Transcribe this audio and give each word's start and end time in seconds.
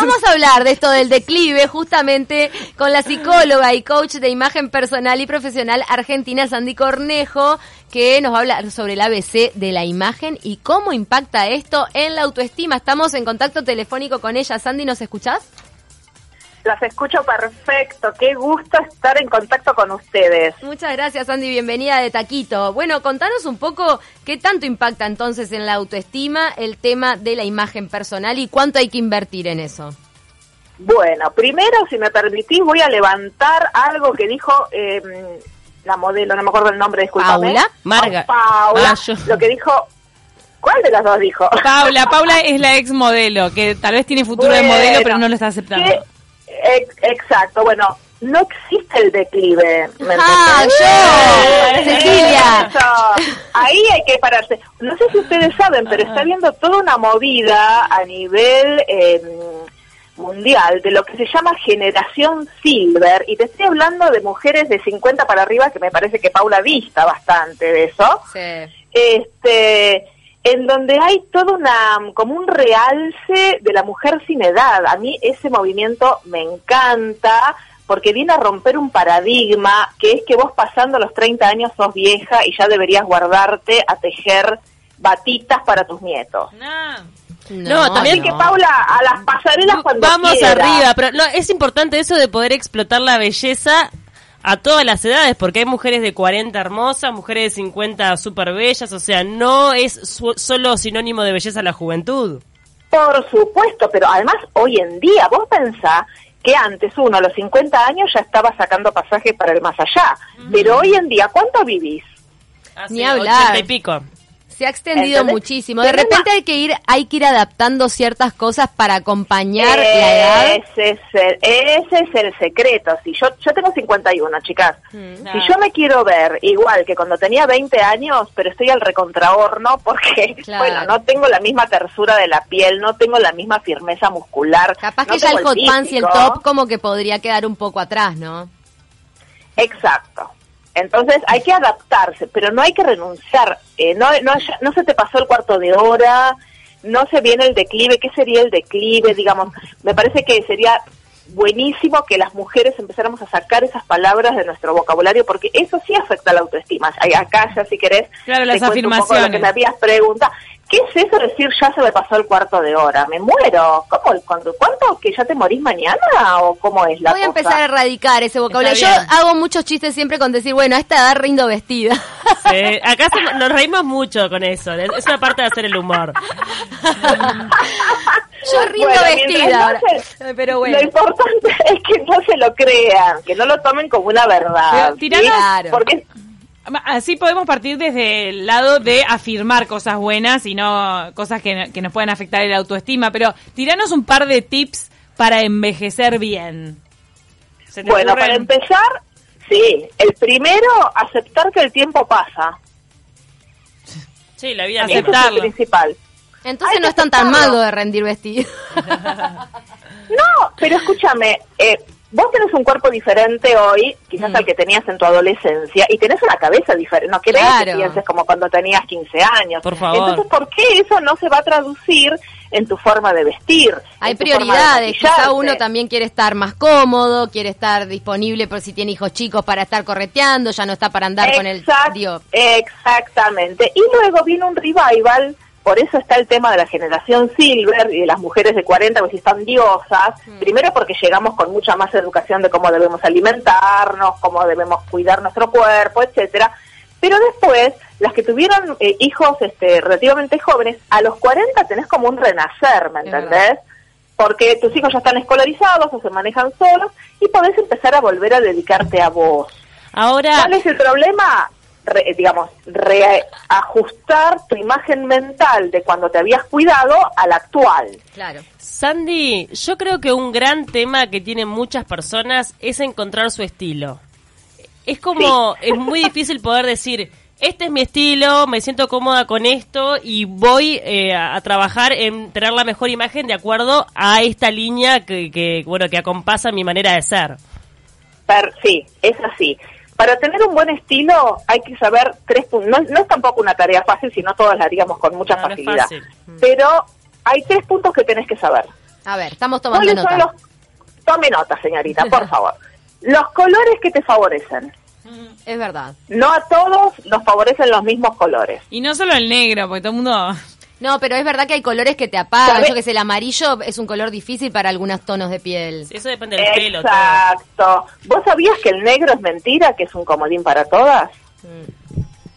Vamos 0.00 0.24
a 0.24 0.32
hablar 0.32 0.64
de 0.64 0.70
esto 0.70 0.90
del 0.90 1.10
declive 1.10 1.66
justamente 1.66 2.50
con 2.78 2.90
la 2.90 3.02
psicóloga 3.02 3.74
y 3.74 3.82
coach 3.82 4.14
de 4.14 4.30
imagen 4.30 4.70
personal 4.70 5.20
y 5.20 5.26
profesional 5.26 5.84
argentina 5.90 6.48
Sandy 6.48 6.74
Cornejo, 6.74 7.58
que 7.90 8.18
nos 8.22 8.32
va 8.32 8.38
a 8.38 8.40
hablar 8.40 8.70
sobre 8.70 8.94
el 8.94 9.00
ABC 9.02 9.52
de 9.52 9.72
la 9.72 9.84
imagen 9.84 10.38
y 10.42 10.56
cómo 10.56 10.94
impacta 10.94 11.48
esto 11.48 11.86
en 11.92 12.14
la 12.14 12.22
autoestima. 12.22 12.76
Estamos 12.76 13.12
en 13.12 13.26
contacto 13.26 13.62
telefónico 13.62 14.20
con 14.20 14.38
ella. 14.38 14.58
Sandy, 14.58 14.86
¿nos 14.86 15.02
escuchás? 15.02 15.42
Las 16.64 16.82
escucho 16.82 17.22
perfecto. 17.24 18.12
Qué 18.18 18.34
gusto 18.34 18.78
estar 18.82 19.20
en 19.20 19.28
contacto 19.28 19.74
con 19.74 19.90
ustedes. 19.92 20.54
Muchas 20.62 20.92
gracias, 20.92 21.28
Andy. 21.28 21.48
Bienvenida 21.48 22.00
de 22.00 22.10
Taquito. 22.10 22.72
Bueno, 22.74 23.00
contanos 23.02 23.46
un 23.46 23.56
poco 23.56 24.00
qué 24.26 24.36
tanto 24.36 24.66
impacta 24.66 25.06
entonces 25.06 25.52
en 25.52 25.64
la 25.64 25.74
autoestima 25.74 26.50
el 26.56 26.76
tema 26.76 27.16
de 27.16 27.36
la 27.36 27.44
imagen 27.44 27.88
personal 27.88 28.38
y 28.38 28.48
cuánto 28.48 28.78
hay 28.78 28.88
que 28.88 28.98
invertir 28.98 29.46
en 29.46 29.58
eso. 29.60 29.90
Bueno, 30.78 31.30
primero, 31.32 31.78
si 31.88 31.96
me 31.98 32.10
permitís, 32.10 32.60
voy 32.60 32.80
a 32.80 32.88
levantar 32.88 33.70
algo 33.72 34.12
que 34.12 34.26
dijo 34.26 34.52
eh, 34.70 35.00
la 35.84 35.96
modelo, 35.96 36.34
no 36.36 36.42
me 36.42 36.48
acuerdo 36.48 36.70
el 36.70 36.78
nombre, 36.78 37.02
discúlpame. 37.02 37.46
¿Paula? 37.54 37.70
Marga. 37.84 38.26
Paula, 38.26 38.94
Ah, 38.94 39.14
lo 39.26 39.38
que 39.38 39.48
dijo... 39.48 39.72
¿Cuál 40.60 40.82
de 40.82 40.90
las 40.90 41.02
dos 41.02 41.18
dijo? 41.18 41.48
Paula, 41.62 42.04
Paula 42.10 42.40
es 42.44 42.60
la 42.60 42.76
ex 42.76 42.90
modelo, 42.90 43.50
que 43.50 43.74
tal 43.76 43.94
vez 43.94 44.04
tiene 44.04 44.26
futuro 44.26 44.52
de 44.52 44.62
modelo, 44.62 45.00
pero 45.02 45.16
no 45.16 45.26
lo 45.26 45.32
está 45.32 45.46
aceptando. 45.46 45.90
Exacto, 47.02 47.62
bueno, 47.64 47.96
no 48.20 48.40
existe 48.40 48.98
el 49.00 49.12
declive. 49.12 49.88
¿me 50.00 50.14
¡Ah, 50.18 50.64
yo! 50.66 51.84
Cecilia. 51.84 52.68
Eso. 52.68 53.34
Ahí 53.54 53.82
hay 53.92 54.02
que 54.06 54.18
pararse. 54.18 54.60
No 54.80 54.96
sé 54.98 55.04
si 55.10 55.18
ustedes 55.18 55.54
saben, 55.56 55.86
pero 55.88 56.02
está 56.02 56.20
habiendo 56.20 56.52
toda 56.52 56.78
una 56.78 56.98
movida 56.98 57.86
a 57.86 58.04
nivel 58.04 58.84
eh, 58.88 59.22
mundial 60.16 60.82
de 60.82 60.90
lo 60.90 61.02
que 61.04 61.16
se 61.16 61.26
llama 61.32 61.54
generación 61.64 62.46
silver. 62.62 63.24
Y 63.26 63.36
te 63.36 63.44
estoy 63.44 63.66
hablando 63.66 64.10
de 64.10 64.20
mujeres 64.20 64.68
de 64.68 64.78
50 64.80 65.26
para 65.26 65.42
arriba, 65.42 65.70
que 65.70 65.78
me 65.78 65.90
parece 65.90 66.18
que 66.18 66.28
Paula 66.30 66.60
vista 66.60 67.06
bastante 67.06 67.72
de 67.72 67.84
eso 67.84 68.20
Sí. 68.32 68.86
este 68.92 70.06
en 70.42 70.66
donde 70.66 70.98
hay 71.00 71.22
todo 71.32 71.54
una 71.54 71.98
como 72.14 72.34
un 72.34 72.46
realce 72.46 73.58
de 73.60 73.72
la 73.72 73.82
mujer 73.82 74.22
sin 74.26 74.42
edad. 74.42 74.86
A 74.86 74.96
mí 74.96 75.18
ese 75.22 75.50
movimiento 75.50 76.18
me 76.24 76.42
encanta 76.42 77.56
porque 77.86 78.12
viene 78.12 78.32
a 78.32 78.36
romper 78.36 78.78
un 78.78 78.90
paradigma 78.90 79.92
que 79.98 80.12
es 80.12 80.22
que 80.26 80.36
vos 80.36 80.52
pasando 80.52 80.98
los 80.98 81.12
30 81.12 81.46
años 81.46 81.72
sos 81.76 81.92
vieja 81.92 82.46
y 82.46 82.56
ya 82.56 82.68
deberías 82.68 83.04
guardarte 83.04 83.84
a 83.86 83.96
tejer 83.96 84.60
batitas 84.98 85.58
para 85.64 85.84
tus 85.84 86.00
nietos. 86.00 86.50
No, 87.50 87.92
también 87.92 88.20
Así 88.20 88.30
que 88.30 88.30
Paula, 88.30 88.68
a 88.88 89.02
las 89.02 89.24
pasarelas 89.24 89.82
cuando 89.82 90.06
Vamos 90.06 90.32
quiera. 90.32 90.50
arriba, 90.52 90.94
pero 90.94 91.10
no, 91.10 91.24
es 91.34 91.50
importante 91.50 91.98
eso 91.98 92.14
de 92.14 92.28
poder 92.28 92.52
explotar 92.52 93.00
la 93.00 93.18
belleza 93.18 93.90
a 94.42 94.56
todas 94.56 94.84
las 94.84 95.04
edades, 95.04 95.36
porque 95.36 95.60
hay 95.60 95.64
mujeres 95.66 96.02
de 96.02 96.14
40 96.14 96.58
hermosas, 96.60 97.12
mujeres 97.12 97.44
de 97.44 97.62
50 97.62 98.16
súper 98.16 98.52
bellas, 98.54 98.92
o 98.92 98.98
sea, 99.00 99.22
no 99.24 99.72
es 99.74 99.92
su- 100.08 100.34
solo 100.36 100.76
sinónimo 100.76 101.22
de 101.22 101.32
belleza 101.32 101.62
la 101.62 101.72
juventud. 101.72 102.42
Por 102.88 103.30
supuesto, 103.30 103.88
pero 103.92 104.08
además 104.08 104.36
hoy 104.54 104.76
en 104.78 104.98
día, 104.98 105.28
vos 105.28 105.44
pensás 105.48 106.02
que 106.42 106.56
antes 106.56 106.92
uno 106.96 107.18
a 107.18 107.20
los 107.20 107.32
50 107.34 107.86
años 107.86 108.10
ya 108.14 108.20
estaba 108.20 108.54
sacando 108.56 108.90
pasajes 108.92 109.34
para 109.34 109.52
el 109.52 109.60
más 109.60 109.78
allá, 109.78 110.16
pero 110.50 110.78
hoy 110.78 110.94
en 110.94 111.08
día, 111.08 111.28
¿cuánto 111.32 111.64
vivís? 111.64 112.02
Hace 112.74 112.94
Ni 112.94 113.04
hablar. 113.04 113.52
80 113.52 113.58
y 113.58 113.62
pico. 113.64 114.00
Se 114.56 114.66
ha 114.66 114.70
extendido 114.70 115.24
muchísimo. 115.24 115.82
De 115.82 115.92
repente 115.92 116.30
hay 116.30 116.42
que 116.42 116.56
ir, 116.56 116.74
hay 116.86 117.06
que 117.06 117.16
ir 117.16 117.24
adaptando 117.24 117.88
ciertas 117.88 118.32
cosas 118.32 118.68
para 118.68 118.96
acompañar 118.96 119.78
la 119.78 120.16
edad. 120.16 120.54
Ese 120.54 120.90
es, 120.90 121.00
el, 121.14 121.38
ese 121.40 122.04
es 122.04 122.14
el 122.14 122.38
secreto. 122.38 122.92
Si 123.02 123.12
yo, 123.14 123.28
yo 123.40 123.52
tengo 123.52 123.72
51, 123.72 124.40
chicas. 124.42 124.76
Mm. 124.92 125.14
Si 125.32 125.48
yo 125.48 125.58
me 125.58 125.70
quiero 125.70 126.04
ver 126.04 126.38
igual 126.42 126.84
que 126.84 126.94
cuando 126.94 127.16
tenía 127.16 127.46
20 127.46 127.80
años, 127.80 128.28
pero 128.34 128.50
estoy 128.50 128.68
al 128.70 128.80
recontrahorno 128.80 129.78
porque, 129.82 130.34
Claro. 130.44 130.64
bueno, 130.64 130.84
no 130.84 131.02
tengo 131.02 131.26
la 131.28 131.40
misma 131.40 131.66
tersura 131.66 132.16
de 132.16 132.28
la 132.28 132.42
piel, 132.44 132.80
no 132.80 132.96
tengo 132.96 133.18
la 133.18 133.32
misma 133.32 133.60
firmeza 133.60 134.10
muscular. 134.10 134.76
Capaz 134.76 135.06
no 135.06 135.14
que 135.14 135.20
ya 135.20 135.30
el 135.30 135.44
hot 135.44 135.58
pants 135.66 135.92
y 135.92 135.96
el 135.96 136.04
top 136.04 136.42
como 136.42 136.66
que 136.66 136.78
podría 136.78 137.18
quedar 137.20 137.46
un 137.46 137.56
poco 137.56 137.80
atrás, 137.80 138.16
¿no? 138.16 138.48
Exacto. 139.56 140.30
Entonces 140.74 141.22
hay 141.26 141.42
que 141.42 141.52
adaptarse, 141.52 142.26
pero 142.28 142.50
no 142.52 142.62
hay 142.62 142.72
que 142.72 142.82
renunciar. 142.82 143.58
Eh, 143.76 143.94
no, 143.94 144.08
no, 144.22 144.32
no 144.60 144.72
se 144.72 144.84
te 144.84 144.94
pasó 144.94 145.18
el 145.18 145.26
cuarto 145.26 145.58
de 145.58 145.72
hora, 145.74 146.36
no 146.82 147.06
se 147.10 147.20
viene 147.20 147.46
el 147.46 147.54
declive. 147.54 147.98
¿Qué 147.98 148.10
sería 148.10 148.42
el 148.42 148.50
declive? 148.50 149.14
Digamos, 149.14 149.52
me 149.82 149.94
parece 149.94 150.24
que 150.24 150.42
sería 150.42 150.80
buenísimo 151.32 152.04
que 152.04 152.18
las 152.18 152.34
mujeres 152.34 152.74
empezáramos 152.78 153.22
a 153.22 153.26
sacar 153.26 153.62
esas 153.64 153.84
palabras 153.84 154.36
de 154.36 154.44
nuestro 154.44 154.74
vocabulario 154.74 155.24
porque 155.24 155.50
eso 155.52 155.80
sí 155.86 155.94
afecta 155.94 156.30
a 156.32 156.34
la 156.34 156.40
autoestima. 156.40 156.88
Acá 156.88 157.52
ya 157.54 157.64
si 157.64 157.78
querés, 157.78 158.08
Claro, 158.24 158.40
te 158.40 158.46
las 158.46 158.58
cuento 158.58 158.88
un 158.88 158.96
poco 158.96 159.14
lo 159.14 159.20
que 159.20 159.36
afirmaciones. 159.36 159.40
me 159.40 159.48
habías 159.48 159.74
preguntado. 159.74 160.32
¿Qué 160.70 160.76
es 160.76 161.04
eso 161.04 161.18
de 161.18 161.26
decir 161.26 161.48
ya 161.60 161.72
se 161.74 161.80
me 161.80 161.90
pasó 161.90 162.14
el 162.16 162.26
cuarto 162.26 162.60
de 162.60 162.76
hora? 162.76 163.04
¿Me 163.08 163.18
muero? 163.18 163.84
¿Cómo? 163.88 164.20
¿Cuánto? 164.24 164.54
¿Cuánto? 164.56 164.98
¿Que 165.00 165.12
ya 165.12 165.24
te 165.24 165.34
morís 165.34 165.60
mañana? 165.60 165.98
¿O 166.42 166.54
cómo 166.54 166.86
es 166.86 167.00
la 167.00 167.10
Voy 167.10 167.22
a 167.22 167.24
empezar 167.26 167.60
a 167.60 167.64
erradicar 167.64 168.22
ese 168.22 168.38
vocabulario. 168.38 168.78
Yo 168.80 168.86
hago 169.10 169.34
muchos 169.34 169.64
chistes 169.64 169.94
siempre 169.94 170.18
con 170.20 170.30
decir, 170.30 170.54
bueno, 170.54 170.76
a 170.76 170.78
esta 170.78 170.94
edad 170.96 171.16
rindo 171.16 171.46
vestida. 171.48 171.94
Sí, 172.48 172.80
acá 172.84 173.08
se- 173.12 173.34
nos 173.36 173.50
reímos 173.50 173.82
mucho 173.82 174.28
con 174.30 174.44
eso, 174.44 174.72
es 174.74 175.04
una 175.06 175.18
parte 175.18 175.42
de 175.42 175.48
hacer 175.48 175.64
el 175.64 175.76
humor. 175.76 176.12
Yo 178.52 178.64
rindo 178.68 178.88
Bueno, 178.88 179.02
vestida 179.02 179.72
no 179.72 179.80
se- 180.26 180.34
Pero 180.34 180.58
bueno. 180.60 180.78
Lo 180.78 180.84
importante 180.84 181.48
es 181.66 181.82
que 181.86 181.98
no 182.04 182.14
se 182.24 182.36
lo 182.36 182.54
crean, 182.54 183.22
que 183.26 183.34
no 183.34 183.44
lo 183.44 183.60
tomen 183.60 183.88
como 183.88 184.06
una 184.06 184.26
verdad. 184.26 184.70
Pero, 184.72 184.96
tiranos-. 184.96 185.70
Porque 185.70 186.06
Así 186.84 187.16
podemos 187.16 187.46
partir 187.46 187.78
desde 187.78 188.28
el 188.28 188.46
lado 188.46 188.78
de 188.78 189.04
afirmar 189.08 189.66
cosas 189.66 189.96
buenas 189.96 190.46
y 190.46 190.54
no 190.54 191.10
cosas 191.14 191.42
que, 191.42 191.70
que 191.72 191.82
nos 191.82 191.92
pueden 191.92 192.10
afectar 192.10 192.42
el 192.42 192.52
autoestima, 192.52 193.10
pero 193.10 193.34
tiranos 193.54 193.92
un 193.92 194.04
par 194.04 194.26
de 194.26 194.42
tips 194.42 194.90
para 195.16 195.42
envejecer 195.42 196.18
bien. 196.18 196.80
¿Se 197.68 197.84
te 197.84 197.90
bueno, 197.90 198.12
ocurren? 198.12 198.46
para 198.46 198.58
empezar, 198.58 199.02
sí, 199.48 199.86
el 199.98 200.12
primero, 200.14 200.68
aceptar 200.94 201.52
que 201.52 201.60
el 201.60 201.72
tiempo 201.72 202.06
pasa. 202.06 202.58
Sí, 204.36 204.54
la 204.54 204.66
vida 204.66 204.86
Eso 204.86 205.10
es 205.10 205.26
el 205.32 205.40
principal. 205.40 205.96
Entonces 206.42 206.76
Hay 206.76 206.82
no 206.82 206.94
que 206.94 207.02
es 207.02 207.10
tan 207.10 207.30
malo 207.30 207.58
de 207.58 207.70
rendir 207.70 208.04
vestido. 208.04 208.48
No, 210.10 210.50
pero 210.58 210.76
escúchame, 210.76 211.38
eh, 211.56 211.78
vos 212.12 212.30
tenés 212.32 212.52
un 212.54 212.64
cuerpo 212.64 212.90
diferente 212.90 213.56
hoy, 213.56 213.96
quizás 214.08 214.30
Mm. 214.30 214.36
al 214.36 214.44
que 214.44 214.54
tenías 214.54 214.86
en 214.88 214.98
tu 214.98 215.04
adolescencia, 215.04 215.86
y 215.88 215.96
tenés 215.98 216.22
una 216.22 216.36
cabeza 216.36 216.74
diferente. 216.74 217.10
No 217.12 217.20
querés 217.20 217.42
Claro. 217.42 217.64
que 217.72 217.76
pienses 217.76 218.04
como 218.04 218.24
cuando 218.24 218.48
tenías 218.48 218.84
15 218.86 219.18
años. 219.22 219.62
Por 219.62 219.76
favor. 219.76 220.10
Entonces, 220.10 220.26
¿por 220.30 220.48
qué 220.48 220.80
eso 220.80 221.00
no 221.00 221.16
se 221.16 221.28
va 221.28 221.38
a 221.38 221.42
traducir 221.42 222.12
en 222.50 222.66
tu 222.66 222.76
forma 222.76 223.12
de 223.12 223.24
vestir? 223.24 223.74
Hay 224.00 224.16
prioridades, 224.16 224.94
quizá 224.98 225.30
uno 225.32 225.56
también 225.56 225.86
quiere 225.86 226.04
estar 226.04 226.34
más 226.34 226.54
cómodo, 226.54 227.30
quiere 227.30 227.48
estar 227.50 227.86
disponible 227.86 228.48
por 228.48 228.60
si 228.60 228.72
tiene 228.72 228.92
hijos 228.92 229.12
chicos 229.12 229.44
para 229.44 229.62
estar 229.62 229.84
correteando, 229.84 230.50
ya 230.50 230.66
no 230.66 230.72
está 230.72 230.90
para 230.90 231.06
andar 231.06 231.32
con 231.34 231.46
el 231.46 231.64
digo, 231.94 232.20
Exactamente. 232.32 233.70
Y 233.74 233.82
luego 233.92 234.24
viene 234.24 234.44
un 234.44 234.56
revival, 234.56 235.36
por 235.62 235.78
eso 235.78 235.98
está 235.98 236.16
el 236.16 236.26
tema 236.26 236.50
de 236.50 236.56
la 236.56 236.66
generación 236.66 237.30
silver 237.36 237.92
y 237.92 238.00
de 238.00 238.06
las 238.06 238.18
mujeres 238.18 238.54
de 238.54 238.64
40 238.64 239.02
que 239.02 239.10
si 239.10 239.16
están 239.16 239.44
diosas. 239.44 240.14
Mm. 240.26 240.38
Primero 240.38 240.72
porque 240.72 240.94
llegamos 241.00 241.34
con 241.34 241.52
mucha 241.52 241.76
más 241.76 241.94
educación 241.94 242.42
de 242.42 242.50
cómo 242.50 242.70
debemos 242.70 243.02
alimentarnos, 243.04 244.18
cómo 244.20 244.44
debemos 244.46 244.82
cuidar 244.90 245.20
nuestro 245.20 245.50
cuerpo, 245.50 246.02
etcétera. 246.02 246.50
Pero 246.98 247.16
después, 247.18 247.74
las 247.98 248.12
que 248.12 248.22
tuvieron 248.22 248.76
eh, 248.80 248.96
hijos 249.00 249.36
este, 249.40 249.80
relativamente 249.80 250.38
jóvenes, 250.38 250.78
a 250.90 251.02
los 251.02 251.16
40 251.16 251.64
tenés 251.66 251.86
como 251.86 252.08
un 252.08 252.16
renacer, 252.16 252.90
¿me 252.90 253.00
entendés? 253.00 253.58
Porque 254.16 254.58
tus 254.60 254.74
hijos 254.76 254.92
ya 254.92 254.98
están 254.98 255.16
escolarizados 255.16 255.92
o 255.92 256.00
se 256.00 256.10
manejan 256.10 256.52
solos 256.58 256.92
y 257.20 257.28
podés 257.28 257.56
empezar 257.56 257.94
a 257.94 258.00
volver 258.00 258.34
a 258.34 258.40
dedicarte 258.40 259.00
a 259.00 259.08
vos. 259.08 259.48
Ahora, 259.92 260.36
¿Cuál 260.36 260.54
es 260.54 260.66
el 260.66 260.76
problema? 260.76 261.50
Re- 261.92 262.14
digamos, 262.16 262.48
reajustar 262.66 264.46
tu 264.48 264.54
imagen 264.56 265.06
mental 265.06 265.70
de 265.72 265.82
cuando 265.82 266.08
te 266.08 266.18
habías 266.18 266.44
cuidado 266.44 266.94
a 267.16 267.26
la 267.26 267.36
actual. 267.36 267.88
claro. 268.14 268.40
Sandy, 268.58 269.48
yo 269.52 269.76
creo 269.76 270.00
que 270.00 270.12
un 270.12 270.30
gran 270.32 270.64
tema 270.66 271.08
que 271.08 271.20
tienen 271.20 271.48
muchas 271.48 271.84
personas 271.84 272.54
es 272.60 272.78
encontrar 272.80 273.30
su 273.30 273.42
estilo. 273.42 273.98
Es 274.86 275.00
como, 275.00 275.54
es 275.60 275.76
muy 275.76 276.02
difícil 276.04 276.40
poder 276.40 276.64
decir, 276.64 277.10
este 277.40 277.64
es 277.66 277.70
mi 277.70 277.80
estilo, 277.82 278.46
me 278.46 278.60
siento 278.60 278.86
cómoda 278.88 279.26
con 279.26 279.44
esto 279.46 279.96
y 280.02 280.24
voy 280.26 280.80
eh, 280.84 281.12
a, 281.14 281.34
a 281.34 281.40
trabajar 281.40 281.92
en 281.92 282.30
tener 282.32 282.52
la 282.52 282.64
mejor 282.64 282.88
imagen 282.90 283.26
de 283.26 283.34
acuerdo 283.34 283.86
a 283.94 284.22
esta 284.22 284.50
línea 284.50 285.04
que, 285.04 285.30
que, 285.30 285.62
bueno, 285.66 285.88
que 285.88 285.98
acompasa 285.98 286.52
mi 286.52 286.64
manera 286.64 286.92
de 286.94 287.02
ser. 287.02 287.36
Per- 288.26 288.54
sí, 288.62 288.86
es 289.02 289.16
así. 289.32 289.58
Para 290.00 290.16
tener 290.18 290.42
un 290.42 290.54
buen 290.54 290.70
estilo 290.70 291.36
hay 291.46 291.60
que 291.60 291.76
saber 291.76 292.14
tres 292.26 292.46
puntos. 292.46 292.70
No, 292.70 292.78
no 292.88 293.00
es 293.00 293.08
tampoco 293.08 293.40
una 293.40 293.54
tarea 293.54 293.82
fácil, 293.84 294.10
sino 294.14 294.32
todas 294.34 294.56
la 294.58 294.64
haríamos 294.64 294.98
con 294.98 295.14
mucha 295.14 295.36
No, 295.36 295.42
no 295.42 295.48
es 295.48 295.50
facilidad. 295.52 295.82
fácil. 295.82 296.04
Pero 296.40 296.66
hay 297.24 297.42
tres 297.42 297.66
puntos 297.66 297.92
que 297.92 298.04
tenés 298.04 298.26
que 298.26 298.36
saber. 298.36 298.64
A 299.04 299.16
ver, 299.16 299.32
estamos 299.32 299.60
tomando 299.60 299.84
¿Cuáles 299.84 300.02
nota. 300.02 300.08
son 300.10 300.18
los... 300.18 301.04
Tome 301.04 301.28
nota, 301.30 301.60
señorita, 301.60 302.04
por 302.06 302.26
favor. 302.30 302.54
Los 303.02 303.30
colores 303.32 303.74
que 303.82 303.90
te 303.90 304.02
favorecen. 304.02 304.72
Es 305.44 305.58
verdad. 305.58 305.94
No 306.08 306.32
a 306.32 306.40
todos 306.48 306.94
nos 307.06 307.24
favorecen 307.24 307.68
los 307.70 307.82
mismos 307.82 308.16
colores. 308.16 308.62
Y 308.70 308.80
no 308.80 308.94
solo 308.94 309.12
el 309.14 309.28
negro, 309.28 309.66
porque 309.68 309.80
todo 309.80 309.90
el 309.90 309.96
mundo... 309.96 310.34
No, 310.80 310.98
pero 310.98 311.14
es 311.16 311.24
verdad 311.24 311.46
que 311.46 311.54
hay 311.54 311.62
colores 311.62 311.94
que 311.96 312.08
te 312.08 312.16
apagan. 312.18 312.64
Yo 312.64 312.74
que 312.74 312.82
sé, 312.82 312.92
el 312.92 312.96
amarillo 312.98 313.60
es 313.60 313.76
un 313.78 313.86
color 313.86 314.10
difícil 314.10 314.50
para 314.50 314.70
algunos 314.70 315.00
tonos 315.02 315.30
de 315.30 315.38
piel. 315.38 315.86
Sí, 315.86 315.96
eso 315.98 316.08
depende 316.08 316.36
del 316.36 316.46
pelo. 316.54 316.80
todo. 316.82 316.90
Exacto. 316.92 317.86
¿Vos 318.06 318.22
sabías 318.24 318.58
que 318.62 318.70
el 318.70 318.82
negro 318.82 319.12
es 319.12 319.20
mentira, 319.20 319.74
que 319.76 319.84
es 319.84 319.94
un 319.94 320.04
comodín 320.04 320.42
para 320.42 320.64
todas? 320.64 321.10
Sí, 321.42 321.46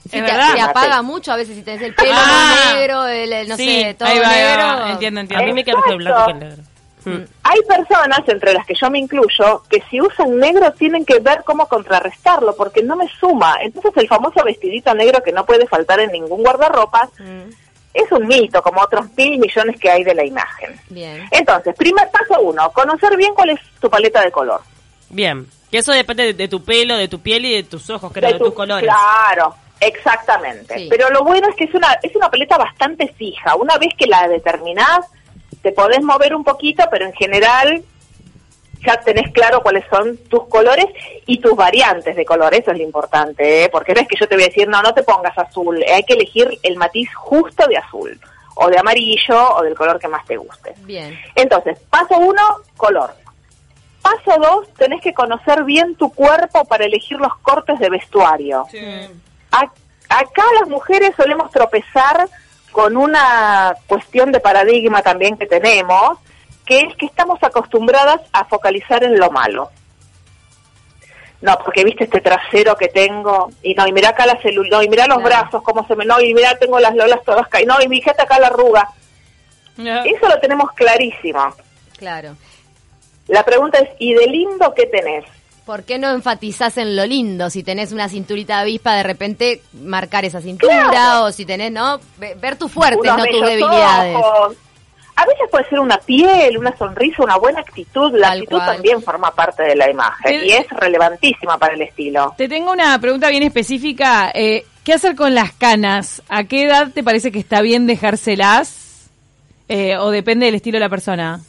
Es 0.06 0.12
te, 0.12 0.22
verdad. 0.22 0.54
te 0.56 0.62
apaga 0.62 1.02
mucho 1.02 1.32
a 1.32 1.38
veces 1.38 1.56
si 1.56 1.64
tenés 1.64 1.82
el 1.82 1.96
pelo 1.96 2.12
Ah. 2.14 2.74
negro, 2.76 3.08
el, 3.08 3.32
el- 3.34 3.48
no 3.48 3.56
Sí, 3.58 3.82
sé, 3.82 3.94
todo 3.96 4.10
ahí 4.10 4.20
va, 4.20 4.30
ahí 4.30 4.42
negro. 4.44 4.64
va. 4.84 4.92
Entiendo, 4.92 5.20
A 5.20 5.22
entiendo. 5.22 5.46
mí 5.46 5.54
me 5.54 5.64
queda 5.64 5.78
el 5.90 5.98
blanco 5.98 6.26
que 6.26 6.32
el 6.32 6.40
negro. 6.40 6.64
Mm. 7.06 7.24
Hay 7.44 7.60
personas, 7.68 8.20
entre 8.28 8.54
las 8.54 8.66
que 8.66 8.76
yo 8.76 8.90
me 8.90 9.00
incluyo, 9.00 9.64
que 9.70 9.82
si 9.90 10.00
usan 10.00 10.38
negro 10.38 10.72
tienen 10.74 11.04
que 11.06 11.20
ver 11.20 11.44
cómo 11.46 11.68
contrarrestarlo, 11.68 12.56
porque 12.56 12.82
no 12.84 12.96
me 12.96 13.08
suma. 13.20 13.58
Entonces 13.62 13.92
el 13.98 14.08
famoso 14.08 14.42
vestidito 14.44 14.94
negro 14.94 15.22
que 15.24 15.32
no 15.34 15.46
puede 15.46 15.68
faltar 15.68 16.00
en 16.00 16.12
ningún 16.12 16.44
guardarropas 16.44 17.10
Mm, 17.20 17.50
es 17.94 18.12
un 18.12 18.26
mito, 18.28 18.62
como 18.64 18.82
otros 18.82 19.06
mil 19.16 19.38
millones 19.40 19.80
que 19.80 19.90
hay 19.90 20.04
de 20.04 20.16
la 20.16 20.26
imagen. 20.26 20.80
Bien. 20.90 21.28
Entonces, 21.32 21.76
primer 21.76 22.10
paso 22.10 22.42
uno, 22.42 22.72
conocer 22.72 23.16
bien 23.18 23.34
cuál 23.36 23.52
es 23.52 23.60
tu 23.80 23.90
paleta 23.90 24.22
de 24.22 24.32
color. 24.32 24.62
Bien. 25.10 25.46
Que 25.70 25.80
eso 25.80 25.92
depende 25.92 26.24
de, 26.26 26.34
de 26.34 26.48
tu 26.48 26.64
pelo, 26.64 26.96
de 26.98 27.08
tu 27.08 27.20
piel 27.20 27.46
y 27.46 27.56
de 27.56 27.64
tus 27.64 27.90
ojos, 27.90 28.12
creo, 28.12 28.28
De 28.28 28.34
de, 28.34 28.40
tu- 28.40 28.46
tus 28.46 28.54
colores. 28.54 28.88
Claro, 28.90 29.56
exactamente. 29.80 30.76
Sí. 30.78 30.88
Pero 30.90 31.10
lo 31.10 31.24
bueno 31.24 31.48
es 31.50 31.56
que 31.56 31.64
es 31.66 31.74
una, 31.74 31.94
es 32.02 32.16
una 32.16 32.30
paleta 32.30 32.58
bastante 32.58 33.08
fija. 33.18 33.56
Una 33.56 33.78
vez 33.78 33.90
que 33.98 34.06
la 34.08 34.28
determinás, 34.28 35.00
te 35.62 35.72
podés 35.72 36.02
mover 36.04 36.36
un 36.36 36.44
poquito, 36.44 36.84
pero 36.92 37.06
en 37.06 37.14
general 37.14 37.84
ya 38.86 38.98
tenés 38.98 39.32
claro 39.32 39.62
cuáles 39.62 39.86
son 39.90 40.18
tus 40.30 40.48
colores 40.48 40.86
y 41.26 41.40
tus 41.40 41.56
variantes 41.56 42.16
de 42.16 42.26
color. 42.26 42.54
Eso 42.54 42.72
es 42.72 42.78
lo 42.78 42.84
importante, 42.84 43.64
¿eh? 43.66 43.70
porque 43.70 43.94
no 43.94 44.02
es 44.02 44.08
que 44.08 44.16
yo 44.20 44.28
te 44.28 44.36
voy 44.36 44.44
a 44.44 44.48
decir, 44.48 44.68
no, 44.68 44.82
no 44.82 44.94
te 44.94 45.04
pongas 45.04 45.38
azul. 45.38 45.84
Hay 45.94 46.04
que 46.04 46.14
elegir 46.14 46.48
el 46.64 46.76
matiz 46.78 47.10
justo 47.16 47.66
de 47.68 47.78
azul, 47.78 48.20
o 48.56 48.68
de 48.70 48.78
amarillo, 48.78 49.56
o 49.56 49.62
del 49.64 49.76
color 49.76 50.00
que 50.00 50.08
más 50.08 50.26
te 50.26 50.38
guste. 50.38 50.74
Bien. 50.80 51.18
Entonces, 51.36 51.80
paso 51.90 52.18
uno, 52.18 52.42
color. 52.78 53.14
Paso 54.02 54.38
dos, 54.40 54.68
tenés 54.74 55.02
que 55.02 55.14
conocer 55.14 55.64
bien 55.64 55.96
tu 55.96 56.12
cuerpo 56.12 56.66
para 56.66 56.84
elegir 56.86 57.18
los 57.18 57.36
cortes 57.38 57.80
de 57.80 57.90
vestuario. 57.90 58.66
A- 59.52 59.72
acá 60.10 60.44
las 60.60 60.68
mujeres 60.68 61.12
solemos 61.16 61.50
tropezar 61.52 62.28
con 62.74 62.98
una 62.98 63.76
cuestión 63.88 64.32
de 64.32 64.40
paradigma 64.42 65.02
también 65.02 65.38
que 65.38 65.46
tenemos, 65.46 66.18
que 66.66 66.80
es 66.82 66.96
que 66.96 67.06
estamos 67.06 67.42
acostumbradas 67.44 68.22
a 68.32 68.46
focalizar 68.46 69.04
en 69.04 69.20
lo 69.20 69.30
malo. 69.32 69.70
No, 71.42 71.58
porque 71.64 71.84
viste 71.84 72.06
este 72.06 72.22
trasero 72.22 72.78
que 72.78 72.88
tengo, 72.88 73.50
y 73.62 73.74
no, 73.74 73.86
y 73.86 73.92
mira 73.92 74.10
acá 74.10 74.26
la 74.26 74.40
celu- 74.42 74.70
no, 74.70 74.82
y 74.82 74.88
mira 74.88 75.08
los 75.08 75.22
brazos, 75.22 75.62
cómo 75.62 75.86
se 75.86 75.96
me, 75.96 76.06
no, 76.06 76.22
y 76.22 76.34
mira 76.34 76.58
tengo 76.58 76.80
las 76.80 76.96
lolas 76.96 77.20
todas 77.26 77.48
caídas, 77.50 77.78
no, 77.78 77.84
y 77.84 77.90
fíjate 77.90 78.22
acá 78.22 78.40
la 78.40 78.48
arruga. 78.48 78.90
Eso 79.78 80.28
lo 80.30 80.40
tenemos 80.40 80.72
clarísimo. 80.72 81.54
Claro. 81.98 82.38
La 83.28 83.44
pregunta 83.44 83.80
es, 83.80 83.90
¿y 84.00 84.14
de 84.14 84.28
lindo 84.28 84.74
qué 84.74 84.86
tenés? 84.86 85.26
¿Por 85.66 85.84
qué 85.84 85.98
no 85.98 86.12
enfatizás 86.12 86.78
en 86.78 86.96
lo 86.96 87.06
lindo? 87.06 87.50
Si 87.50 87.64
tenés 87.64 87.92
una 87.92 88.08
cinturita 88.10 88.56
de 88.58 88.62
avispa, 88.64 88.96
de 88.96 89.04
repente 89.04 89.62
marcar 89.74 90.24
esa 90.26 90.42
cintura, 90.42 90.90
Claro. 90.92 91.26
o 91.26 91.32
si 91.32 91.46
tenés, 91.46 91.72
¿no? 91.72 92.00
Ve- 92.18 92.36
Ver 92.36 92.58
tus 92.58 92.72
fuertes, 92.72 93.00
Unos 93.02 93.18
no 93.18 93.26
tus 93.26 93.42
debilidades. 93.46 94.16
ojos. 94.18 94.56
A 95.16 95.26
veces 95.26 95.48
puede 95.52 95.70
ser 95.70 95.80
una 95.80 95.98
piel, 96.00 96.58
una 96.58 96.76
sonrisa, 96.76 97.24
una 97.24 97.38
buena 97.38 97.60
actitud. 97.60 98.12
La 98.16 98.30
Tal 98.30 98.38
actitud 98.40 98.58
cual. 98.58 98.74
también 98.76 99.02
forma 99.04 99.32
parte 99.32 99.62
de 99.64 99.76
la 99.76 99.90
imagen 99.90 100.44
y 100.44 100.52
es 100.52 100.68
relevantísima 100.72 101.58
para 101.58 101.76
el 101.76 101.82
estilo. 101.84 102.34
Te 102.38 102.48
tengo 102.50 102.72
una 102.72 102.98
pregunta 103.00 103.30
bien 103.30 103.44
específica. 103.44 104.32
Eh, 104.34 104.66
¿Qué 104.84 104.94
hacer 104.94 105.16
con 105.16 105.34
las 105.36 105.54
canas? 105.54 106.22
¿A 106.30 106.46
qué 106.46 106.64
edad 106.64 106.90
te 106.94 107.04
parece 107.04 107.32
que 107.32 107.40
está 107.40 107.62
bien 107.62 107.86
dejárselas? 107.88 109.10
Eh, 109.70 109.98
¿O 109.98 110.10
depende 110.10 110.48
del 110.48 110.56
estilo 110.56 110.76
de 110.78 110.80
la 110.82 110.90
persona? 110.90 111.40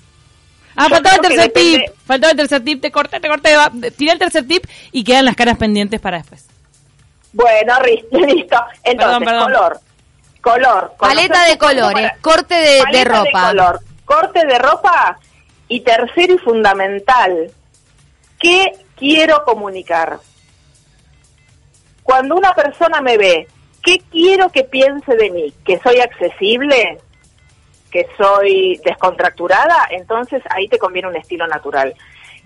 Ah, 0.76 0.84
Yo 0.88 0.94
faltaba 0.96 1.16
el 1.16 1.20
tercer 1.22 1.52
depende- 1.52 1.78
tip. 1.86 1.94
Faltaba 2.06 2.30
el 2.32 2.36
tercer 2.36 2.64
tip. 2.64 2.80
Te 2.82 2.90
corté, 2.92 3.20
te 3.20 3.28
corté. 3.28 3.56
va. 3.56 3.72
Tiré 3.96 4.12
el 4.12 4.18
tercer 4.18 4.46
tip 4.46 4.64
y 4.92 5.02
quedan 5.04 5.24
las 5.24 5.36
caras 5.36 5.56
pendientes 5.56 6.00
para 6.00 6.18
después. 6.18 6.46
Bueno, 7.32 7.74
listo. 7.82 8.56
Entonces, 8.84 8.94
Perdón, 9.18 9.24
perdón. 9.24 9.44
color. 9.44 9.80
Color. 10.44 10.92
Paleta 10.98 11.46
de 11.46 11.56
colores, 11.56 12.12
corte 12.20 12.54
de, 12.54 12.82
de 12.92 13.04
ropa. 13.04 13.48
color, 13.48 13.80
corte 14.04 14.46
de 14.46 14.58
ropa 14.58 15.18
y 15.68 15.80
tercero 15.80 16.34
y 16.34 16.38
fundamental, 16.38 17.50
¿qué 18.38 18.72
quiero 18.94 19.42
comunicar? 19.44 20.18
Cuando 22.02 22.34
una 22.34 22.54
persona 22.54 23.00
me 23.00 23.16
ve, 23.16 23.48
¿qué 23.82 24.02
quiero 24.10 24.50
que 24.50 24.64
piense 24.64 25.16
de 25.16 25.30
mí? 25.30 25.54
¿Que 25.64 25.80
soy 25.80 26.00
accesible? 26.00 26.98
¿Que 27.90 28.06
soy 28.18 28.78
descontracturada? 28.84 29.86
Entonces 29.92 30.42
ahí 30.50 30.68
te 30.68 30.78
conviene 30.78 31.08
un 31.08 31.16
estilo 31.16 31.46
natural. 31.46 31.94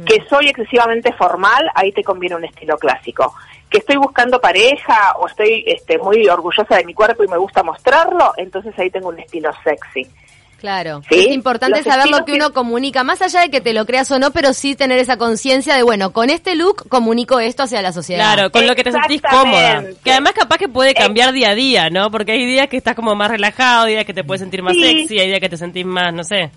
Que 0.06 0.24
soy 0.30 0.48
excesivamente 0.48 1.12
formal, 1.14 1.68
ahí 1.74 1.90
te 1.90 2.04
conviene 2.04 2.36
un 2.36 2.44
estilo 2.44 2.78
clásico. 2.78 3.34
Que 3.70 3.78
estoy 3.78 3.96
buscando 3.96 4.40
pareja 4.40 5.12
o 5.18 5.26
estoy 5.26 5.64
este, 5.66 5.98
muy 5.98 6.26
orgullosa 6.28 6.76
de 6.76 6.84
mi 6.84 6.94
cuerpo 6.94 7.24
y 7.24 7.28
me 7.28 7.36
gusta 7.36 7.62
mostrarlo, 7.62 8.32
entonces 8.36 8.72
ahí 8.78 8.90
tengo 8.90 9.08
un 9.08 9.18
estilo 9.18 9.50
sexy. 9.64 10.06
Claro. 10.58 11.02
Sí, 11.08 11.20
Es 11.20 11.26
importante 11.34 11.76
los 11.78 11.86
saber 11.86 12.08
lo 12.10 12.24
que 12.24 12.32
que- 12.32 12.38
uno 12.38 12.52
comunica, 12.52 13.04
más 13.04 13.22
allá 13.22 13.42
de 13.42 13.48
que 13.50 13.60
te 13.60 13.72
lo 13.72 13.86
creas 13.86 14.10
o 14.10 14.18
no, 14.18 14.32
pero 14.32 14.52
sí 14.52 14.74
tener 14.74 14.98
esa 14.98 15.16
conciencia 15.16 15.76
de, 15.76 15.84
bueno, 15.84 16.12
con 16.12 16.30
este 16.30 16.56
look 16.56 16.88
comunico 16.88 17.38
esto 17.38 17.62
hacia 17.62 17.80
la 17.80 17.92
sociedad. 17.92 18.34
Claro, 18.34 18.50
con 18.50 18.66
lo 18.66 18.74
que 18.74 18.82
te 18.82 18.90
sentís 18.90 19.22
cómoda. 19.22 19.84
Que 20.02 20.10
además 20.10 20.32
capaz 20.32 20.58
que 20.58 20.66
puede 20.68 20.94
cambiar 20.94 21.32
día 21.32 21.50
a 21.50 21.54
día, 21.54 21.90
¿no? 21.90 22.10
Porque 22.10 22.32
hay 22.32 22.44
días 22.44 22.66
que 22.68 22.76
estás 22.76 22.96
como 22.96 23.14
más 23.14 23.30
relajado, 23.30 23.84
días 23.86 24.04
que 24.04 24.14
te 24.14 24.24
puedes 24.24 24.40
sentir 24.40 24.62
más 24.64 24.74
Sí. 24.74 24.82
sexy, 24.82 25.20
hay 25.20 25.28
días 25.28 25.38
que 25.40 25.48
te 25.48 25.56
sentís 25.56 25.86
más, 25.86 26.12
no 26.12 26.24
sé. 26.24 26.50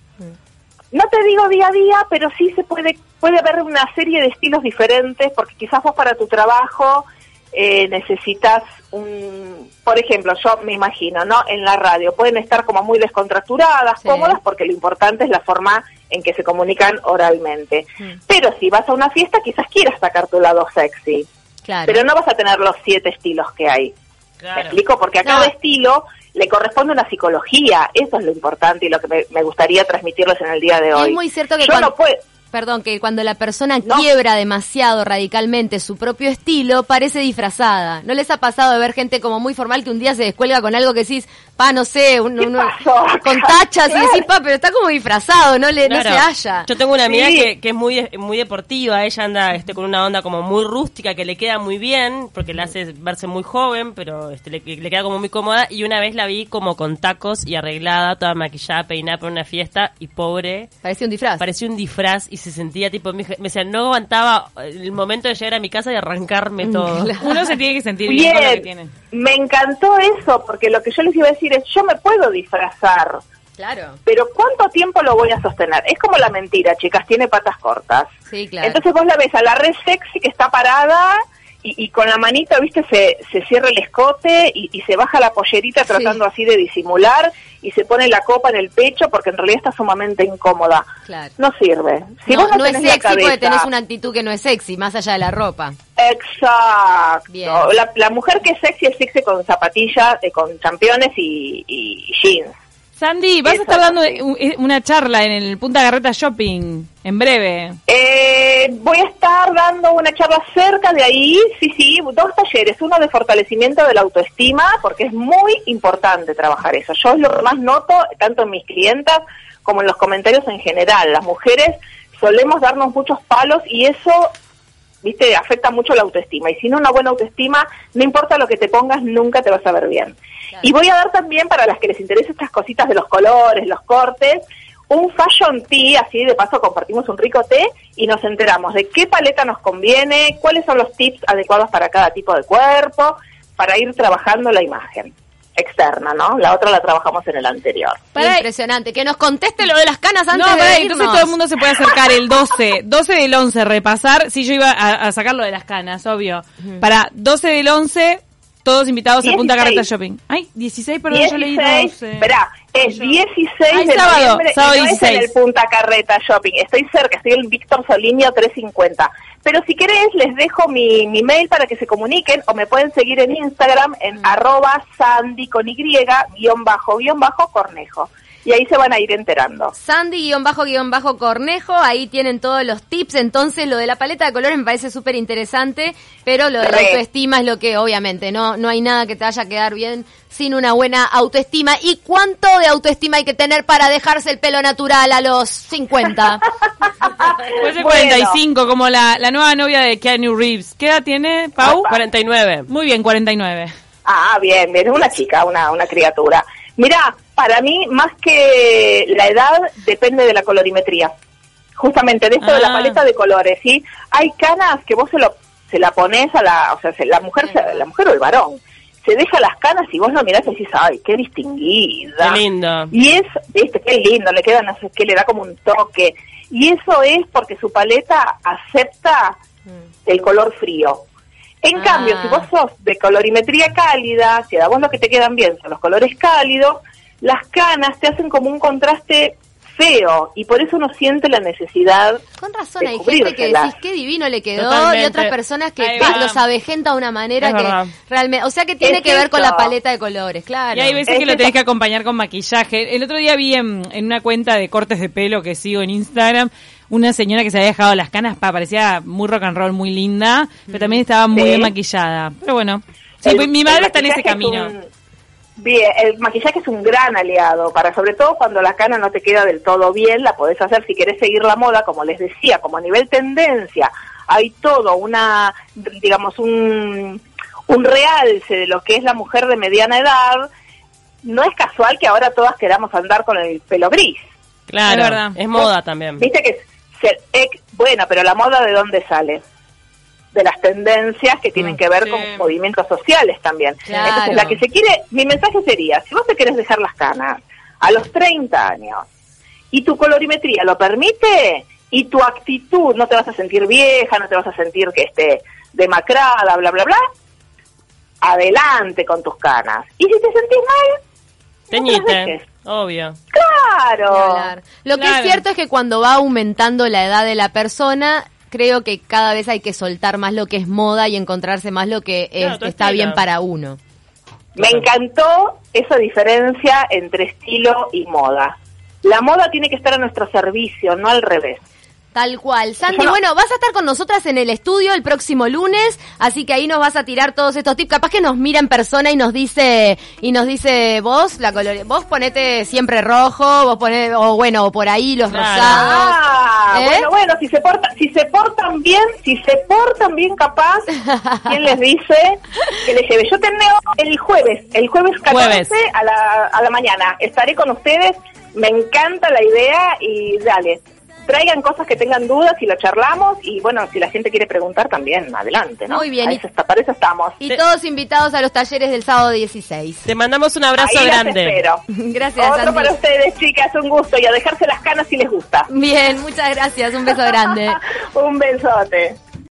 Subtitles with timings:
[0.92, 4.28] No te digo día a día, pero sí se puede puede haber una serie de
[4.28, 7.06] estilos diferentes, porque quizás vos para tu trabajo
[7.54, 11.44] eh, necesitas un, por ejemplo, yo me imagino, ¿no?
[11.48, 14.08] En la radio pueden estar como muy descontracturadas, Sí.
[14.08, 17.86] cómodas, porque lo importante es la forma en que se comunican oralmente.
[18.00, 18.12] Mm.
[18.28, 21.28] Pero si vas a una fiesta, quizás quieras sacar tu lado sexy,
[21.64, 21.86] Claro.
[21.86, 23.94] pero no vas a tener los siete estilos que hay.
[24.42, 25.00] ¿Me explico?
[25.00, 25.30] Porque a No.
[25.32, 27.90] cada estilo le corresponde una psicología.
[27.94, 30.94] Eso es lo importante y lo que me, me gustaría transmitirles en el día de
[30.94, 31.10] hoy.
[31.10, 32.16] Es muy cierto que Yo cuando- no puedo...
[32.52, 33.96] Perdón, que cuando la persona No.
[33.96, 38.02] quiebra demasiado radicalmente su propio estilo, parece disfrazada.
[38.04, 40.62] ¿No les ha pasado de ver gente como muy formal que un día se descuelga
[40.62, 42.54] con algo que decís, pa, no sé, un- ¿Qué un-
[43.24, 46.10] con tachas y decís, pa, pero está como disfrazado, no le no Claro.
[46.10, 46.66] se halla.
[46.68, 47.36] Yo tengo una amiga Sí.
[47.38, 50.64] que, que es muy de- muy deportiva, ella anda este con una onda como muy
[50.66, 54.60] rústica que le queda muy bien, porque le hace verse muy joven, pero este, le,
[54.60, 58.16] le queda como muy cómoda, y una vez la vi como con tacos y arreglada,
[58.18, 61.40] toda maquillada, peinada para una fiesta, y pobre, Parecía un disfraz.
[61.40, 65.36] parecía un disfraz y se sentía tipo, me, me decía, no aguantaba el momento de
[65.36, 67.06] llegar a mi casa y arrancarme todo.
[67.24, 68.90] Uno se tiene que sentir bien, con lo que Bien, tiene.
[69.12, 72.30] me encantó eso, porque lo que yo les iba a decir es, yo me puedo
[72.32, 73.20] disfrazar,
[73.56, 73.94] Claro.
[74.04, 75.84] pero ¿cuánto tiempo lo voy a sostener?
[75.86, 78.06] Es como la mentira, chicas, tiene patas cortas.
[78.30, 78.68] Sí, claro.
[78.68, 81.16] Entonces vos la ves a la red sexy que está parada
[81.64, 85.20] y, y con la manita, viste, se, se cierra el escote y, y se baja
[85.20, 85.88] la pollerita Sí.
[85.88, 89.58] tratando así de disimular y se pone la copa en el pecho porque en realidad
[89.58, 90.84] está sumamente incómoda.
[91.06, 91.32] Claro.
[91.38, 92.04] No sirve.
[92.26, 94.24] Si no, vos no, no es tenés la sexy porque cabeza- tenés una actitud que
[94.24, 95.74] no es sexy, más allá de la ropa.
[95.98, 97.32] Exacto.
[97.32, 97.50] Bien.
[97.74, 102.12] La, la mujer que es sexy es sexy con zapatillas, eh, con championes y, y
[102.22, 102.50] jeans.
[102.98, 107.18] Sandy, vas a estar es dando eh, una charla en el Punta Garreta Shopping en
[107.20, 107.74] breve.
[107.88, 108.11] Eh,
[108.80, 113.10] voy a estar dando una charla cerca de ahí, sí, sí, dos talleres, uno de
[113.10, 116.94] fortalecimiento de la autoestima, porque es muy importante trabajar eso.
[116.94, 119.20] Yo es lo que más noto, tanto en mis clientas
[119.64, 121.12] como en los comentarios en general.
[121.12, 121.76] Las mujeres
[122.20, 124.30] solemos darnos muchos palos y eso,
[125.04, 126.50] viste, afecta mucho la autoestima.
[126.52, 129.72] Y sin una buena autoestima, no importa lo que te pongas, nunca te vas a
[129.72, 130.16] ver bien.
[130.62, 133.68] Y voy a dar también, para las que les interese estas cositas de los colores,
[133.68, 134.42] los cortes,
[134.94, 139.08] un fashion tea, así de paso compartimos un rico té y nos enteramos de qué
[139.08, 143.16] paleta nos conviene, cuáles son los tips adecuados para cada tipo de cuerpo,
[143.56, 145.14] para ir trabajando la imagen
[145.56, 146.38] externa, ¿no?
[146.40, 147.92] La otra la trabajamos en el anterior.
[148.16, 148.94] Impresionante.
[148.94, 150.92] Que nos conteste lo de las canas antes No, de pará, irnos.
[150.94, 154.32] entonces todo el mundo se puede acercar el 12, 12 del 11, repasar.
[154.32, 156.42] Sí, yo iba a, a sacar lo de las canas, obvio.
[156.80, 158.22] Para 12 del 11,
[158.64, 159.58] todos invitados a Punta 16.
[159.58, 160.18] Garreta Shopping.
[160.28, 162.12] Ay, 16, perdón, yo leí 16, 12.
[162.14, 165.24] esperá, es 16 Ay, de sábado, noviembre sábado y no es en 16.
[165.24, 166.54] el Punta Carreta Shopping.
[166.56, 169.12] Estoy cerca, estoy en Víctor Solinio 350.
[169.44, 172.94] Pero si querés, les dejo mi, mi mail para que se comuniquen o me pueden
[172.94, 178.10] seguir en Instagram en arroba sandy con y guion bajo guion bajo cornejo.
[178.44, 179.72] Y ahí se van a ir enterando.
[179.74, 183.16] Sandy-Cornejo, ahí tienen todos los tips.
[183.16, 185.94] Entonces, lo de la paleta de colores me parece súper interesante,
[186.24, 189.24] pero lo de la autoestima es lo que, obviamente, no, no hay nada que te
[189.24, 191.76] vaya a quedar bien sin una buena autoestima.
[191.82, 196.40] ¿Y cuánto de autoestima hay que tener para dejarse el pelo natural a los 50?
[197.62, 197.90] Puede ser Bueno.
[197.90, 200.74] 45, como la, la nueva novia de Keanu Reeves.
[200.78, 201.84] ¿Qué edad tiene, Pau?
[201.88, 202.64] 49.
[202.68, 203.74] Muy bien, 49.
[204.06, 206.44] Ah, bien, bien, es una chica, una, una criatura.
[206.78, 211.12] Mira, para mí, más que la edad, depende de la colorimetría.
[211.76, 212.74] Justamente de esto de la Ah.
[212.74, 213.84] paleta de colores, ¿sí?
[214.12, 215.34] Hay canas que vos se, lo,
[215.70, 218.20] se la pones a la, o sea, se- la mujer, se- la mujer o el
[218.20, 218.60] varón,
[219.04, 222.32] se deja las canas y vos lo mirás y decís, ay, qué distinguida.
[222.34, 222.88] Qué lindo.
[222.92, 226.14] Y es, viste, qué lindo, le queda, no sé qué, le da como un toque.
[226.52, 229.36] Y eso es porque su paleta acepta
[230.06, 231.00] el color frío.
[231.64, 231.84] En Ah.
[231.84, 235.58] cambio, si vos sos de colorimetría cálida, si a vos lo que te quedan bien
[235.62, 236.78] son los colores cálidos,
[237.22, 239.38] las canas te hacen como un contraste
[239.78, 243.74] feo y por eso uno siente la necesidad Con razón, de hay gente que decís
[243.82, 245.02] qué divino le quedó Totalmente.
[245.02, 247.86] y otras personas que los avejenta de una manera Es que verdad.
[248.10, 250.78] realmente, o sea que tiene Es que ver con la paleta de colores, claro.
[250.78, 252.96] Y hay veces Es que lo tenés que acompañar con maquillaje.
[252.96, 255.90] El otro día vi en, en una cuenta de cortes de pelo que sigo en
[255.90, 256.50] Instagram
[256.90, 259.92] una señora que se había dejado las canas, pa, parecía muy rock and roll, muy
[259.92, 261.48] linda, pero también estaba muy Sí.
[261.48, 262.34] bien maquillada.
[262.42, 262.82] Pero bueno,
[263.22, 264.68] sí, El- pues mi madre está en ese es camino.
[264.68, 264.82] un-
[265.64, 269.22] Bien, el maquillaje es un gran aliado para, sobre todo cuando la cana no te
[269.22, 272.58] queda del todo bien, la podés hacer si querés seguir la moda, como les decía,
[272.60, 273.92] como a nivel tendencia,
[274.28, 275.54] hay todo una,
[276.02, 277.22] digamos, un,
[277.68, 280.50] un realce de lo que es la mujer de mediana edad.
[281.24, 284.18] No es casual que ahora todas queramos andar con el pelo gris.
[284.66, 285.32] Claro, Es verdad.
[285.36, 286.18] es moda también.
[286.18, 286.60] Viste que
[287.02, 289.42] se- ex- bueno, pero la moda de dónde sale?
[290.32, 292.10] De las tendencias que tienen Mm, que ver sí.
[292.10, 293.76] con movimientos sociales también.
[293.84, 294.08] Claro.
[294.10, 297.42] Entonces, la que se quiere, mi mensaje sería, si vos te querés dejar las canas
[297.80, 299.00] a los 30 años
[299.72, 304.28] y tu colorimetría lo permite y tu actitud, no te vas a sentir vieja, no
[304.30, 305.42] te vas a sentir que esté
[305.74, 306.98] demacrada, bla, bla, bla,
[308.22, 309.86] adelante con tus canas.
[309.98, 311.02] Y si te sentís mal,
[311.70, 312.42] Teñite, dejes.
[312.66, 313.14] obvio.
[313.30, 314.62] Claro.
[314.84, 318.84] Lo que es cierto es que cuando va aumentando la edad de la persona, creo
[318.84, 322.02] que cada vez hay que soltar más lo que es moda y encontrarse más lo
[322.02, 323.04] que Claro, es- tu está estilo.
[323.06, 323.78] bien para uno.
[324.56, 328.58] Me encantó esa diferencia entre estilo y moda.
[329.02, 331.58] La moda tiene que estar a nuestro servicio, no al revés.
[332.14, 332.76] Tal cual.
[332.76, 335.98] Sandy, Yo no- bueno, vas a estar con nosotras en el estudio el próximo lunes,
[336.20, 337.90] así que ahí nos vas a tirar todos estos tips.
[337.90, 341.86] Capaz que nos mira en persona y nos dice, y nos dice, vos, la color,
[341.86, 345.46] vos ponete siempre rojo, vos ponés, o bueno, o por ahí los Claro.
[345.48, 346.16] rosados.
[346.18, 346.86] Ah, ¿Eh?
[346.86, 350.80] bueno, bueno, si se porta, si se portan bien, si se portan bien capaz,
[351.50, 352.40] ¿quién les dice
[352.86, 353.30] que les lleve?
[353.32, 353.58] Yo tengo
[353.98, 355.70] el jueves, el jueves 14 Jueves.
[355.94, 357.16] A, la, a la mañana.
[357.20, 358.18] Estaré con ustedes,
[358.54, 360.82] me encanta la idea y dale.
[361.32, 364.90] Traigan cosas que tengan dudas y lo charlamos y bueno, si la gente quiere preguntar
[364.90, 365.98] también, adelante, ¿no?
[365.98, 367.34] Muy bien, y- está, para eso estamos.
[367.40, 370.00] Y todos invitados a los talleres del sábado 16.
[370.06, 371.48] Te mandamos un abrazo Ahí grande.
[371.48, 371.82] espero.
[371.88, 375.66] Gracias, Otro para ustedes, chicas, un gusto y a dejarse las canas si les gusta.
[375.70, 377.72] Bien, muchas gracias, un beso grande.
[378.14, 379.16] un besote.